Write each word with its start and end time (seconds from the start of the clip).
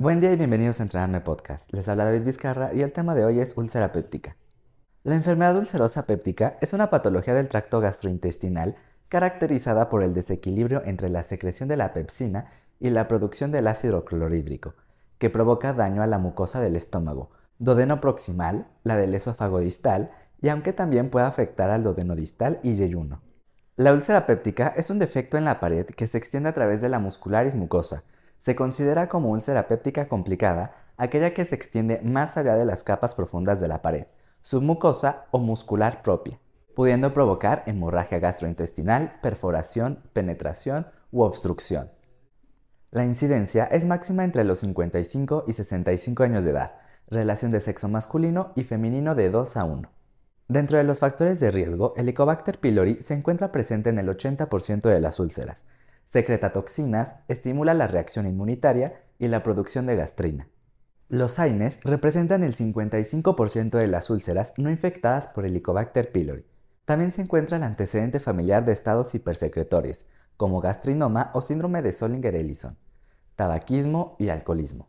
Buen 0.00 0.20
día 0.20 0.30
y 0.30 0.36
bienvenidos 0.36 0.78
a 0.78 0.84
Entrenarme 0.84 1.20
Podcast. 1.20 1.72
Les 1.72 1.88
habla 1.88 2.04
David 2.04 2.22
Vizcarra 2.22 2.72
y 2.72 2.82
el 2.82 2.92
tema 2.92 3.16
de 3.16 3.24
hoy 3.24 3.40
es 3.40 3.56
úlcera 3.56 3.90
péptica. 3.90 4.36
La 5.02 5.16
enfermedad 5.16 5.56
ulcerosa 5.56 6.06
péptica 6.06 6.56
es 6.60 6.72
una 6.72 6.88
patología 6.88 7.34
del 7.34 7.48
tracto 7.48 7.80
gastrointestinal 7.80 8.76
caracterizada 9.08 9.88
por 9.88 10.04
el 10.04 10.14
desequilibrio 10.14 10.82
entre 10.84 11.08
la 11.08 11.24
secreción 11.24 11.68
de 11.68 11.76
la 11.76 11.92
pepsina 11.92 12.46
y 12.78 12.90
la 12.90 13.08
producción 13.08 13.50
del 13.50 13.66
ácido 13.66 14.04
clorhídrico, 14.04 14.74
que 15.18 15.30
provoca 15.30 15.72
daño 15.72 16.00
a 16.00 16.06
la 16.06 16.20
mucosa 16.20 16.60
del 16.60 16.76
estómago, 16.76 17.32
dodeno 17.58 18.00
proximal, 18.00 18.68
la 18.84 18.96
del 18.96 19.16
esófago 19.16 19.58
distal 19.58 20.12
y 20.40 20.48
aunque 20.50 20.72
también 20.72 21.10
puede 21.10 21.26
afectar 21.26 21.70
al 21.70 21.82
dodeno 21.82 22.14
distal 22.14 22.60
y 22.62 22.74
yeyuno. 22.74 23.20
La 23.74 23.92
úlcera 23.92 24.26
péptica 24.26 24.72
es 24.76 24.90
un 24.90 25.00
defecto 25.00 25.38
en 25.38 25.44
la 25.44 25.58
pared 25.58 25.86
que 25.86 26.06
se 26.06 26.18
extiende 26.18 26.50
a 26.50 26.54
través 26.54 26.80
de 26.80 26.88
la 26.88 27.00
muscularis 27.00 27.56
mucosa. 27.56 28.04
Se 28.38 28.54
considera 28.56 29.08
como 29.08 29.30
úlcera 29.30 29.68
péptica 29.68 30.08
complicada 30.08 30.72
aquella 30.96 31.34
que 31.34 31.44
se 31.44 31.54
extiende 31.54 32.00
más 32.02 32.36
allá 32.36 32.56
de 32.56 32.64
las 32.64 32.84
capas 32.84 33.14
profundas 33.14 33.60
de 33.60 33.68
la 33.68 33.82
pared, 33.82 34.06
submucosa 34.40 35.26
o 35.30 35.38
muscular 35.38 36.02
propia, 36.02 36.38
pudiendo 36.74 37.12
provocar 37.12 37.64
hemorragia 37.66 38.18
gastrointestinal, 38.18 39.18
perforación, 39.20 40.02
penetración 40.12 40.86
u 41.10 41.22
obstrucción. 41.22 41.90
La 42.90 43.04
incidencia 43.04 43.64
es 43.64 43.84
máxima 43.84 44.24
entre 44.24 44.44
los 44.44 44.60
55 44.60 45.44
y 45.46 45.52
65 45.52 46.22
años 46.22 46.44
de 46.44 46.52
edad, 46.52 46.72
relación 47.08 47.50
de 47.50 47.60
sexo 47.60 47.88
masculino 47.88 48.52
y 48.54 48.64
femenino 48.64 49.14
de 49.14 49.30
2 49.30 49.56
a 49.56 49.64
1. 49.64 49.90
Dentro 50.48 50.78
de 50.78 50.84
los 50.84 51.00
factores 51.00 51.40
de 51.40 51.50
riesgo, 51.50 51.92
el 51.96 52.02
Helicobacter 52.02 52.58
pylori 52.58 53.02
se 53.02 53.12
encuentra 53.12 53.52
presente 53.52 53.90
en 53.90 53.98
el 53.98 54.08
80% 54.08 54.88
de 54.88 55.00
las 55.00 55.20
úlceras. 55.20 55.66
Secreta 56.08 56.54
toxinas, 56.54 57.16
estimula 57.28 57.74
la 57.74 57.86
reacción 57.86 58.26
inmunitaria 58.26 59.02
y 59.18 59.28
la 59.28 59.42
producción 59.42 59.84
de 59.84 59.94
gastrina. 59.94 60.48
Los 61.10 61.38
AINES 61.38 61.80
representan 61.84 62.42
el 62.44 62.54
55% 62.54 63.76
de 63.76 63.88
las 63.88 64.08
úlceras 64.08 64.54
no 64.56 64.70
infectadas 64.70 65.28
por 65.28 65.44
Helicobacter 65.44 66.10
pylori. 66.10 66.46
También 66.86 67.12
se 67.12 67.20
encuentra 67.20 67.58
el 67.58 67.62
antecedente 67.62 68.20
familiar 68.20 68.64
de 68.64 68.72
estados 68.72 69.14
hipersecretores, 69.14 70.06
como 70.38 70.62
gastrinoma 70.62 71.30
o 71.34 71.42
síndrome 71.42 71.82
de 71.82 71.92
Solinger-Ellison, 71.92 72.78
tabaquismo 73.36 74.16
y 74.18 74.30
alcoholismo. 74.30 74.88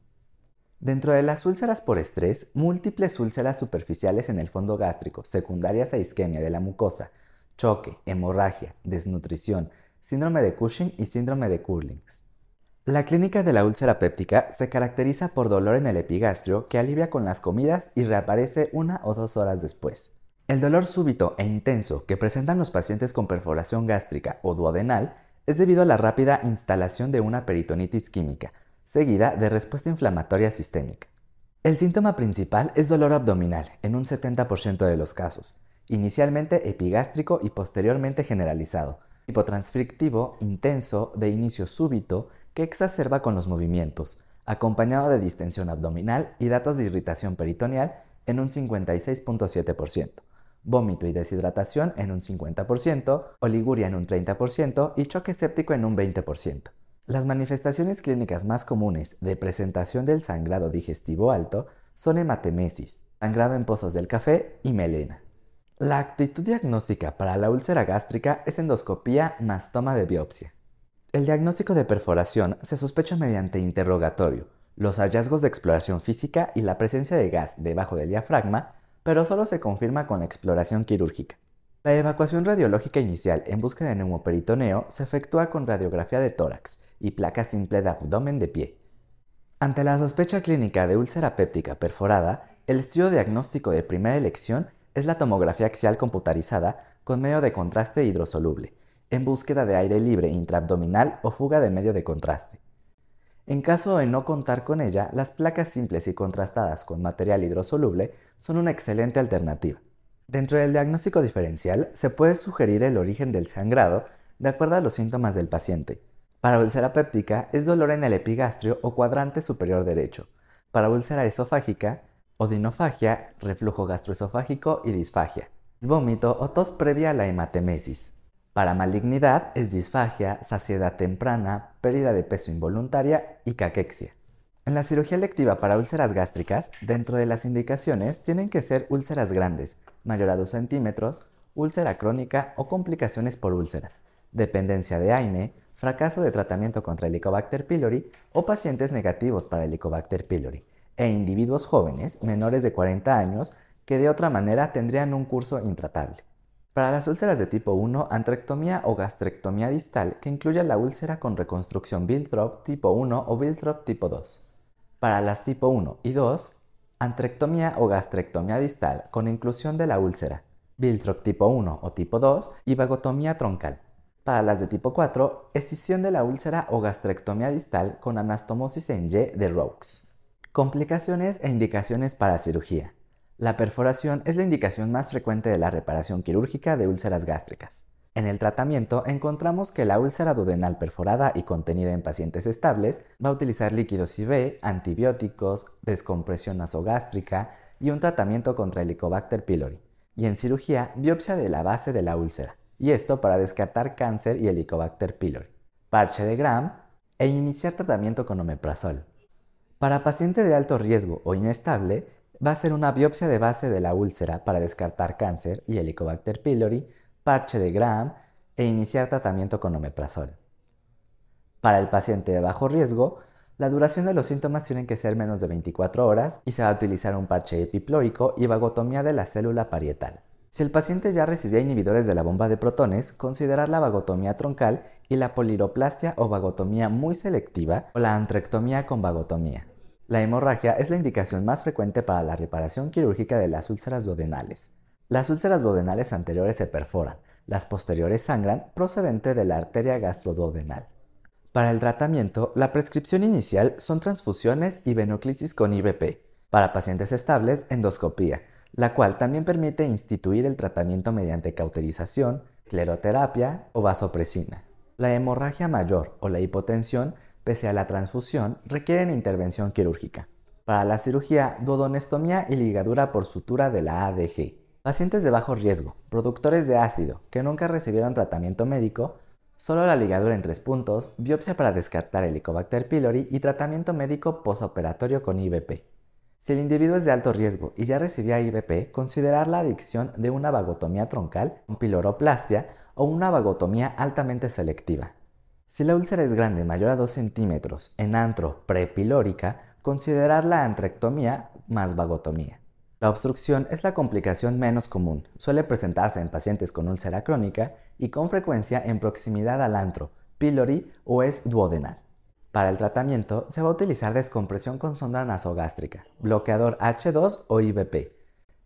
Dentro 0.79 1.11
de 1.11 1.23
las 1.23 1.45
úlceras 1.45 1.81
por 1.81 1.99
estrés, 1.99 2.49
múltiples 2.53 3.19
úlceras 3.19 3.59
superficiales 3.59 4.29
en 4.29 4.39
el 4.39 4.47
fondo 4.47 4.77
gástrico, 4.77 5.25
secundarias 5.25 5.93
a 5.93 5.97
isquemia 5.97 6.39
de 6.39 6.49
la 6.49 6.61
mucosa, 6.61 7.11
choque, 7.57 7.97
hemorragia, 8.05 8.73
desnutrición, 8.85 9.69
síndrome 10.01 10.41
de 10.41 10.55
Cushing 10.55 10.93
y 10.97 11.05
síndrome 11.05 11.49
de 11.49 11.61
Curlings. 11.61 12.21
La 12.85 13.05
clínica 13.05 13.43
de 13.43 13.53
la 13.53 13.65
úlcera 13.65 13.99
péptica 13.99 14.51
se 14.51 14.69
caracteriza 14.69 15.29
por 15.29 15.49
dolor 15.49 15.75
en 15.75 15.85
el 15.85 15.97
epigastrio 15.97 16.67
que 16.67 16.79
alivia 16.79 17.09
con 17.09 17.23
las 17.23 17.39
comidas 17.39 17.91
y 17.93 18.03
reaparece 18.03 18.69
una 18.73 19.01
o 19.03 19.13
dos 19.13 19.37
horas 19.37 19.61
después. 19.61 20.13
El 20.47 20.59
dolor 20.59 20.87
súbito 20.87 21.35
e 21.37 21.45
intenso 21.45 22.07
que 22.07 22.17
presentan 22.17 22.57
los 22.57 22.71
pacientes 22.71 23.13
con 23.13 23.27
perforación 23.27 23.85
gástrica 23.85 24.39
o 24.41 24.55
duodenal 24.55 25.13
es 25.45 25.59
debido 25.59 25.83
a 25.83 25.85
la 25.85 25.97
rápida 25.97 26.39
instalación 26.43 27.11
de 27.11 27.21
una 27.21 27.45
peritonitis 27.45 28.09
química, 28.09 28.53
seguida 28.83 29.35
de 29.35 29.49
respuesta 29.49 29.89
inflamatoria 29.89 30.49
sistémica. 30.49 31.07
El 31.61 31.77
síntoma 31.77 32.15
principal 32.15 32.71
es 32.73 32.87
dolor 32.87 33.13
abdominal 33.13 33.69
en 33.83 33.95
un 33.95 34.05
70% 34.05 34.77
de 34.77 34.97
los 34.97 35.13
casos, 35.13 35.59
inicialmente 35.87 36.69
epigástrico 36.69 37.39
y 37.43 37.51
posteriormente 37.51 38.23
generalizado, 38.23 39.01
hipotransfrictivo 39.29 40.37
intenso 40.39 41.13
de 41.15 41.29
inicio 41.29 41.67
súbito 41.67 42.29
que 42.53 42.63
exacerba 42.63 43.21
con 43.21 43.35
los 43.35 43.47
movimientos, 43.47 44.19
acompañado 44.45 45.09
de 45.09 45.19
distensión 45.19 45.69
abdominal 45.69 46.35
y 46.39 46.47
datos 46.47 46.77
de 46.77 46.85
irritación 46.85 47.35
peritoneal 47.35 48.03
en 48.25 48.39
un 48.39 48.49
56.7%, 48.49 50.11
vómito 50.63 51.07
y 51.07 51.13
deshidratación 51.13 51.93
en 51.97 52.11
un 52.11 52.19
50%, 52.19 53.25
oliguria 53.39 53.87
en 53.87 53.95
un 53.95 54.07
30% 54.07 54.93
y 54.97 55.05
choque 55.05 55.33
séptico 55.33 55.73
en 55.73 55.85
un 55.85 55.95
20%. 55.95 56.71
Las 57.05 57.25
manifestaciones 57.25 58.01
clínicas 58.01 58.45
más 58.45 58.65
comunes 58.65 59.17
de 59.21 59.35
presentación 59.35 60.05
del 60.05 60.21
sangrado 60.21 60.69
digestivo 60.69 61.31
alto 61.31 61.67
son 61.93 62.17
hematemesis, 62.17 63.03
sangrado 63.19 63.55
en 63.55 63.65
pozos 63.65 63.93
del 63.93 64.07
café 64.07 64.59
y 64.63 64.73
melena. 64.73 65.21
La 65.81 65.97
actitud 65.97 66.43
diagnóstica 66.43 67.15
para 67.15 67.37
la 67.37 67.49
úlcera 67.49 67.85
gástrica 67.85 68.43
es 68.45 68.59
endoscopía 68.59 69.37
más 69.39 69.71
toma 69.71 69.95
de 69.95 70.03
biopsia. 70.03 70.53
El 71.13 71.23
diagnóstico 71.23 71.73
de 71.73 71.85
perforación 71.85 72.57
se 72.63 72.75
sospecha 72.75 73.15
mediante 73.15 73.59
interrogatorio, 73.59 74.47
los 74.75 74.97
hallazgos 74.99 75.41
de 75.41 75.47
exploración 75.47 76.01
física 76.01 76.51
y 76.53 76.63
la 76.63 76.77
presencia 76.77 77.15
de 77.15 77.29
gas 77.29 77.53
debajo 77.55 77.95
del 77.95 78.09
diafragma, 78.09 78.73
pero 79.03 79.23
solo 79.23 79.45
se 79.45 79.61
confirma 79.61 80.05
con 80.05 80.21
exploración 80.21 80.83
quirúrgica. 80.83 81.37
La 81.83 81.93
evacuación 81.93 82.43
radiológica 82.43 82.99
inicial 82.99 83.43
en 83.45 83.61
busca 83.61 83.85
de 83.85 83.95
neumoperitoneo 83.95 84.85
se 84.89 85.03
efectúa 85.03 85.49
con 85.49 85.65
radiografía 85.65 86.19
de 86.19 86.31
tórax 86.31 86.79
y 86.99 87.11
placa 87.11 87.45
simple 87.45 87.81
de 87.81 87.87
abdomen 87.87 88.37
de 88.37 88.49
pie. 88.49 88.77
Ante 89.61 89.85
la 89.85 89.97
sospecha 89.97 90.41
clínica 90.41 90.87
de 90.87 90.97
úlcera 90.97 91.37
péptica 91.37 91.75
perforada, 91.75 92.49
el 92.67 92.79
estudio 92.79 93.09
diagnóstico 93.09 93.71
de 93.71 93.83
primera 93.83 94.17
elección 94.17 94.67
es 94.93 95.05
la 95.05 95.17
tomografía 95.17 95.65
axial 95.65 95.97
computarizada 95.97 96.83
con 97.03 97.21
medio 97.21 97.41
de 97.41 97.53
contraste 97.53 98.03
hidrosoluble, 98.03 98.73
en 99.09 99.25
búsqueda 99.25 99.65
de 99.65 99.75
aire 99.75 99.99
libre 99.99 100.29
intraabdominal 100.29 101.19
o 101.23 101.31
fuga 101.31 101.59
de 101.59 101.69
medio 101.69 101.93
de 101.93 102.03
contraste. 102.03 102.59
En 103.47 103.63
caso 103.63 103.97
de 103.97 104.05
no 104.05 104.25
contar 104.25 104.63
con 104.63 104.79
ella, 104.79 105.09
las 105.13 105.31
placas 105.31 105.69
simples 105.69 106.07
y 106.07 106.13
contrastadas 106.13 106.85
con 106.85 107.01
material 107.01 107.43
hidrosoluble 107.43 108.13
son 108.37 108.57
una 108.57 108.69
excelente 108.69 109.19
alternativa. 109.19 109.79
Dentro 110.27 110.59
del 110.59 110.71
diagnóstico 110.71 111.23
diferencial 111.23 111.89
se 111.93 112.11
puede 112.11 112.35
sugerir 112.35 112.83
el 112.83 112.97
origen 112.97 113.31
del 113.31 113.47
sangrado 113.47 114.05
de 114.37 114.49
acuerdo 114.49 114.75
a 114.75 114.81
los 114.81 114.93
síntomas 114.93 115.33
del 115.33 115.47
paciente. 115.47 116.03
Para 116.41 116.59
úlcera 116.59 116.93
péptica 116.93 117.49
es 117.51 117.65
dolor 117.65 117.89
en 117.89 118.03
el 118.03 118.13
epigastrio 118.13 118.77
o 118.83 118.93
cuadrante 118.93 119.41
superior 119.41 119.83
derecho. 119.83 120.27
Para 120.71 120.91
úlcera 120.91 121.25
esofágica, 121.25 122.03
odinofagia, 122.41 123.33
reflujo 123.41 123.85
gastroesofágico 123.85 124.81
y 124.85 124.93
disfagia. 124.93 125.49
Vómito 125.81 126.37
o 126.39 126.51
tos 126.51 126.71
previa 126.71 127.09
a 127.09 127.13
la 127.13 127.27
hematemesis. 127.27 128.13
Para 128.53 128.73
malignidad 128.73 129.51
es 129.55 129.73
disfagia, 129.73 130.41
saciedad 130.41 130.95
temprana, 130.95 131.73
pérdida 131.81 132.13
de 132.13 132.23
peso 132.23 132.49
involuntaria 132.49 133.39
y 133.43 133.55
caquexia. 133.55 134.13
En 134.65 134.73
la 134.73 134.83
cirugía 134.83 135.17
electiva 135.17 135.59
para 135.59 135.77
úlceras 135.77 136.13
gástricas, 136.13 136.71
dentro 136.79 137.17
de 137.17 137.25
las 137.25 137.43
indicaciones 137.43 138.23
tienen 138.23 138.49
que 138.49 138.61
ser 138.61 138.87
úlceras 138.89 139.33
grandes, 139.33 139.75
mayor 140.05 140.29
a 140.29 140.37
2 140.37 140.49
centímetros, 140.49 141.29
úlcera 141.55 141.97
crónica 141.97 142.53
o 142.55 142.69
complicaciones 142.69 143.35
por 143.35 143.51
úlceras, 143.51 143.99
dependencia 144.31 144.97
de 144.97 145.11
AINE, 145.11 145.53
fracaso 145.75 146.21
de 146.21 146.31
tratamiento 146.31 146.83
contra 146.83 147.07
Helicobacter 147.07 147.67
pylori 147.67 148.09
o 148.31 148.45
pacientes 148.45 148.93
negativos 148.93 149.45
para 149.45 149.65
Helicobacter 149.65 150.25
pylori, 150.25 150.63
e 150.99 151.07
individuos 151.07 151.65
jóvenes 151.65 152.21
menores 152.21 152.61
de 152.61 152.73
40 152.73 153.17
años 153.17 153.53
que 153.85 153.97
de 153.97 154.09
otra 154.09 154.29
manera 154.29 154.73
tendrían 154.73 155.13
un 155.13 155.23
curso 155.25 155.59
intratable. 155.59 156.23
Para 156.73 156.91
las 156.91 157.07
úlceras 157.07 157.39
de 157.39 157.47
tipo 157.47 157.71
1, 157.71 158.09
antrectomía 158.11 158.81
o 158.83 158.95
gastrectomía 158.95 159.69
distal 159.69 160.17
que 160.21 160.29
incluye 160.29 160.63
la 160.63 160.77
úlcera 160.77 161.19
con 161.19 161.37
reconstrucción 161.37 162.05
Bilthrop 162.05 162.63
tipo 162.63 162.91
1 162.91 163.25
o 163.27 163.37
Bilthrop 163.37 163.85
tipo 163.85 164.09
2. 164.09 164.45
Para 164.99 165.21
las 165.21 165.45
tipo 165.45 165.69
1 165.69 165.99
y 166.03 166.11
2, 166.11 166.55
antrectomía 166.99 167.75
o 167.77 167.87
gastrectomía 167.87 168.59
distal 168.59 169.05
con 169.09 169.29
inclusión 169.29 169.77
de 169.77 169.87
la 169.87 169.99
úlcera, 169.99 170.43
Bilthrop 170.77 171.23
tipo 171.23 171.47
1 171.47 171.79
o 171.81 171.91
tipo 171.93 172.19
2 172.19 172.51
y 172.65 172.75
vagotomía 172.75 173.37
troncal. 173.37 173.81
Para 174.25 174.41
las 174.41 174.59
de 174.59 174.67
tipo 174.67 174.93
4, 174.93 175.51
escisión 175.53 176.01
de 176.01 176.11
la 176.11 176.25
úlcera 176.25 176.67
o 176.69 176.81
gastrectomía 176.81 177.49
distal 177.51 177.99
con 178.01 178.17
anastomosis 178.17 178.89
en 178.89 179.05
Y 179.05 179.09
de 179.09 179.47
Rokes. 179.47 180.08
Complicaciones 180.51 181.39
e 181.43 181.49
indicaciones 181.49 182.15
para 182.15 182.39
cirugía. 182.39 182.95
La 183.37 183.55
perforación 183.55 184.23
es 184.25 184.35
la 184.35 184.41
indicación 184.41 184.91
más 184.91 185.11
frecuente 185.11 185.47
de 185.47 185.59
la 185.59 185.69
reparación 185.69 186.23
quirúrgica 186.23 186.75
de 186.75 186.87
úlceras 186.87 187.23
gástricas. 187.23 187.85
En 188.15 188.25
el 188.25 188.39
tratamiento 188.39 189.03
encontramos 189.05 189.71
que 189.71 189.85
la 189.85 189.99
úlcera 189.99 190.33
duodenal 190.33 190.79
perforada 190.79 191.33
y 191.35 191.43
contenida 191.43 191.91
en 191.91 192.01
pacientes 192.01 192.47
estables 192.47 193.01
va 193.23 193.29
a 193.29 193.33
utilizar 193.33 193.73
líquidos 193.73 194.17
IV, 194.17 194.57
antibióticos, 194.63 195.77
descompresión 195.83 196.57
nasogástrica 196.57 197.51
y 197.79 197.91
un 197.91 197.99
tratamiento 197.99 198.55
contra 198.55 198.81
Helicobacter 198.81 199.45
pylori. 199.45 199.79
Y 200.15 200.25
en 200.25 200.35
cirugía, 200.35 200.93
biopsia 200.95 201.35
de 201.35 201.49
la 201.49 201.61
base 201.61 201.93
de 201.93 202.01
la 202.01 202.17
úlcera. 202.17 202.55
Y 202.79 202.89
esto 202.89 203.21
para 203.21 203.37
descartar 203.37 203.95
cáncer 203.95 204.41
y 204.41 204.47
Helicobacter 204.47 205.15
pylori. 205.19 205.47
Parche 205.91 206.25
de 206.25 206.35
Gram 206.35 206.73
e 207.19 207.27
iniciar 207.27 207.73
tratamiento 207.73 208.25
con 208.25 208.39
omeprazol. 208.39 209.05
Para 209.79 210.03
paciente 210.03 210.43
de 210.43 210.53
alto 210.53 210.77
riesgo 210.77 211.21
o 211.23 211.35
inestable, 211.35 212.05
va 212.45 212.51
a 212.51 212.55
ser 212.55 212.73
una 212.73 212.91
biopsia 212.91 213.29
de 213.29 213.39
base 213.39 213.69
de 213.69 213.79
la 213.79 213.93
úlcera 213.93 214.43
para 214.43 214.59
descartar 214.59 215.15
cáncer 215.15 215.63
y 215.67 215.77
Helicobacter 215.77 216.41
pylori 216.41 216.87
parche 217.23 217.59
de 217.59 217.71
Graham 217.71 218.13
e 218.57 218.65
iniciar 218.65 219.07
tratamiento 219.07 219.61
con 219.61 219.75
omeprazol. 219.75 220.35
Para 221.61 221.79
el 221.79 221.87
paciente 221.87 222.33
de 222.33 222.41
bajo 222.41 222.67
riesgo, 222.67 223.19
La 223.59 223.69
duración 223.69 224.05
de 224.05 224.13
los 224.13 224.27
síntomas 224.27 224.63
tienen 224.63 224.87
que 224.87 224.95
ser 224.95 225.17
menos 225.17 225.41
de 225.41 225.47
24 225.47 226.07
horas 226.07 226.39
y 226.45 226.53
se 226.53 226.63
va 226.63 226.69
a 226.69 226.73
utilizar 226.73 227.13
un 227.17 227.27
parche 227.27 227.61
epiplóico 227.61 228.33
y 228.37 228.47
vagotomía 228.47 229.03
de 229.03 229.11
la 229.11 229.25
célula 229.25 229.69
parietal. 229.69 230.21
Si 230.49 230.63
el 230.63 230.71
paciente 230.71 231.13
ya 231.13 231.27
recibía 231.27 231.59
inhibidores 231.59 232.07
de 232.07 232.15
la 232.15 232.23
bomba 232.23 232.49
de 232.49 232.57
protones, 232.57 233.13
considerar 233.13 233.69
la 233.69 233.79
vagotomía 233.79 234.35
troncal 234.35 234.83
y 235.07 235.15
la 235.15 235.35
poliroplastia 235.35 236.15
o 236.17 236.27
vagotomía 236.27 236.89
muy 236.89 237.13
selectiva 237.13 237.85
o 237.93 237.99
la 237.99 238.15
antrectomía 238.15 238.87
con 238.87 239.01
vagotomía. 239.01 239.67
La 240.07 240.23
hemorragia 240.23 240.71
es 240.73 240.89
la 240.89 240.95
indicación 240.95 241.45
más 241.45 241.61
frecuente 241.61 242.01
para 242.01 242.23
la 242.23 242.35
reparación 242.35 242.89
quirúrgica 242.89 243.37
de 243.37 243.47
las 243.47 243.69
úlceras 243.69 244.05
duodenales. 244.05 244.71
Las 245.07 245.29
úlceras 245.29 245.61
duodenales 245.61 246.13
anteriores 246.13 246.55
se 246.55 246.65
perforan, 246.65 247.17
las 247.45 247.67
posteriores 247.67 248.23
sangran 248.23 248.71
procedente 248.73 249.35
de 249.35 249.45
la 249.45 249.57
arteria 249.57 249.99
gastroduodenal. 249.99 250.87
Para 251.51 251.69
el 251.69 251.77
tratamiento, 251.77 252.53
la 252.55 252.71
prescripción 252.71 253.23
inicial 253.23 253.75
son 253.77 253.99
transfusiones 253.99 254.81
y 254.83 254.95
venoclisis 254.95 255.53
con 255.53 255.73
IVP. 255.73 256.23
Para 256.49 256.73
pacientes 256.73 257.11
estables, 257.11 257.67
endoscopía, 257.69 258.41
la 258.73 258.93
cual 258.93 259.17
también 259.17 259.45
permite 259.45 259.85
instituir 259.85 260.45
el 260.45 260.55
tratamiento 260.55 261.11
mediante 261.11 261.53
cauterización, 261.53 262.43
cleroterapia 262.67 263.67
o 263.73 263.81
vasopresina. 263.81 264.63
La 264.97 265.13
hemorragia 265.13 265.67
mayor 265.67 266.17
o 266.19 266.29
la 266.29 266.39
hipotensión, 266.39 267.15
pese 267.43 267.67
a 267.67 267.73
la 267.73 267.87
transfusión, 267.87 268.59
requieren 268.65 269.11
intervención 269.11 269.71
quirúrgica. 269.71 270.27
Para 270.65 270.83
la 270.83 270.97
cirugía, 270.97 271.57
duodonestomía 271.61 272.45
y 272.47 272.55
ligadura 272.55 273.11
por 273.11 273.25
sutura 273.25 273.69
de 273.69 273.81
la 273.81 274.05
ADG. 274.05 274.53
Pacientes 274.81 275.23
de 275.23 275.31
bajo 275.31 275.55
riesgo, 275.55 275.95
productores 276.09 276.67
de 276.67 276.77
ácido, 276.77 277.21
que 277.29 277.43
nunca 277.43 277.67
recibieron 277.67 278.13
tratamiento 278.13 278.65
médico, 278.65 279.17
solo 279.55 279.85
la 279.85 279.95
ligadura 279.95 280.35
en 280.35 280.41
tres 280.41 280.59
puntos, 280.59 281.15
biopsia 281.17 281.55
para 281.55 281.71
descartar 281.71 282.23
Helicobacter 282.23 282.87
pylori 282.87 283.27
y 283.29 283.39
tratamiento 283.39 283.93
médico 283.93 284.43
posoperatorio 284.43 285.23
con 285.23 285.39
IVP. 285.39 285.83
Si 286.39 286.53
el 286.53 286.59
individuo 286.59 286.95
es 286.95 287.03
de 287.03 287.11
alto 287.11 287.33
riesgo 287.33 287.73
y 287.75 287.83
ya 287.83 287.99
recibía 287.99 288.39
IVP, 288.39 288.91
considerar 288.91 289.47
la 289.47 289.59
adicción 289.59 290.13
de 290.15 290.29
una 290.29 290.51
vagotomía 290.51 291.09
troncal, 291.09 291.61
un 291.67 291.75
piloroplastia 291.75 292.69
o 292.95 293.03
una 293.03 293.29
vagotomía 293.29 293.87
altamente 293.87 294.49
selectiva. 294.49 295.11
Si 295.67 295.83
la 295.83 295.95
úlcera 295.95 296.23
es 296.23 296.33
grande, 296.33 296.63
mayor 296.63 296.91
a 296.91 296.95
2 296.95 297.11
centímetros, 297.11 297.93
en 297.97 298.15
antro 298.15 298.63
prepilórica, 298.65 299.75
considerar 299.81 300.45
la 300.45 300.63
antrectomía 300.63 301.51
más 301.67 301.95
vagotomía. 301.95 302.59
La 303.01 303.09
obstrucción 303.09 303.67
es 303.69 303.83
la 303.83 303.93
complicación 303.93 304.59
menos 304.59 304.87
común. 304.87 305.27
Suele 305.37 305.63
presentarse 305.63 306.21
en 306.21 306.29
pacientes 306.29 306.71
con 306.71 306.87
úlcera 306.87 307.23
crónica 307.23 307.75
y 307.97 308.09
con 308.09 308.29
frecuencia 308.29 308.81
en 308.83 308.99
proximidad 308.99 309.61
al 309.61 309.75
antro, 309.75 310.11
pylori 310.37 310.91
o 311.03 311.21
es 311.21 311.47
duodenal. 311.47 311.99
Para 312.51 312.69
el 312.69 312.77
tratamiento 312.77 313.45
se 313.49 313.61
va 313.61 313.67
a 313.67 313.71
utilizar 313.71 314.13
descompresión 314.13 314.79
con 314.79 314.95
sonda 314.95 315.23
nasogástrica, 315.23 316.05
bloqueador 316.19 316.79
H2 316.79 317.45
o 317.47 317.61
IVP. 317.61 318.17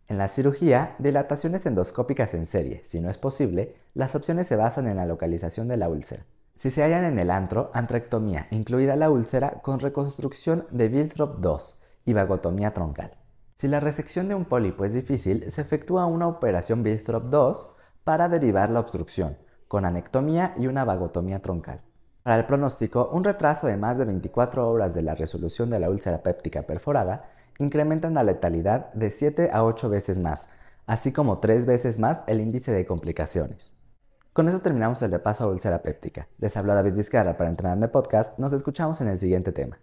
En 0.07 0.17
la 0.17 0.29
cirugía, 0.29 0.95
dilataciones 0.99 1.65
endoscópicas 1.65 2.33
en 2.33 2.45
serie. 2.45 2.81
Si 2.85 3.01
no 3.01 3.09
es 3.09 3.17
posible, 3.17 3.75
las 3.93 4.15
opciones 4.15 4.47
se 4.47 4.55
basan 4.55 4.87
en 4.87 4.95
la 4.95 5.05
localización 5.05 5.67
de 5.67 5.75
la 5.75 5.89
úlcera. 5.89 6.25
Si 6.55 6.69
se 6.69 6.81
hallan 6.81 7.03
en 7.03 7.19
el 7.19 7.29
antro, 7.29 7.71
antrectomía, 7.73 8.47
incluida 8.51 8.95
la 8.95 9.09
úlcera 9.09 9.61
con 9.61 9.79
reconstrucción 9.79 10.65
de 10.71 10.87
Winthrop 10.87 11.39
2 11.39 11.83
y 12.05 12.13
vagotomía 12.13 12.73
troncal. 12.73 13.11
Si 13.55 13.67
la 13.67 13.81
resección 13.81 14.29
de 14.29 14.35
un 14.35 14.45
pólipo 14.45 14.85
es 14.85 14.93
difícil, 14.93 15.51
se 15.51 15.61
efectúa 15.61 16.05
una 16.05 16.27
operación 16.27 16.83
Winthrop 16.83 17.25
2 17.25 17.75
para 18.05 18.29
derivar 18.29 18.69
la 18.69 18.79
obstrucción, 18.79 19.37
con 19.67 19.83
anectomía 19.83 20.53
y 20.57 20.67
una 20.67 20.85
vagotomía 20.85 21.41
troncal. 21.41 21.81
Para 22.23 22.37
el 22.37 22.45
pronóstico, 22.45 23.09
un 23.11 23.25
retraso 23.25 23.67
de 23.67 23.75
más 23.75 23.97
de 23.97 24.05
24 24.05 24.69
horas 24.69 24.93
de 24.93 25.01
la 25.01 25.13
resolución 25.13 25.69
de 25.69 25.79
la 25.79 25.89
úlcera 25.89 26.23
péptica 26.23 26.63
perforada 26.63 27.25
incrementan 27.59 28.13
la 28.13 28.23
letalidad 28.23 28.93
de 28.93 29.11
7 29.11 29.49
a 29.51 29.65
8 29.65 29.89
veces 29.89 30.19
más, 30.19 30.49
así 30.87 31.11
como 31.11 31.39
3 31.39 31.65
veces 31.65 31.99
más 31.99 32.23
el 32.27 32.39
índice 32.39 32.71
de 32.71 32.85
complicaciones. 32.85 33.73
Con 34.31 34.47
eso 34.47 34.59
terminamos 34.59 35.01
el 35.01 35.11
repaso 35.11 35.43
a 35.43 35.47
úlcera 35.47 35.81
péptica. 35.81 36.29
Les 36.39 36.55
habla 36.55 36.75
David 36.75 36.93
Vizcarra 36.93 37.35
para 37.35 37.49
Entrenando 37.49 37.91
Podcast. 37.91 38.39
Nos 38.39 38.53
escuchamos 38.53 39.01
en 39.01 39.09
el 39.09 39.19
siguiente 39.19 39.51
tema. 39.51 39.77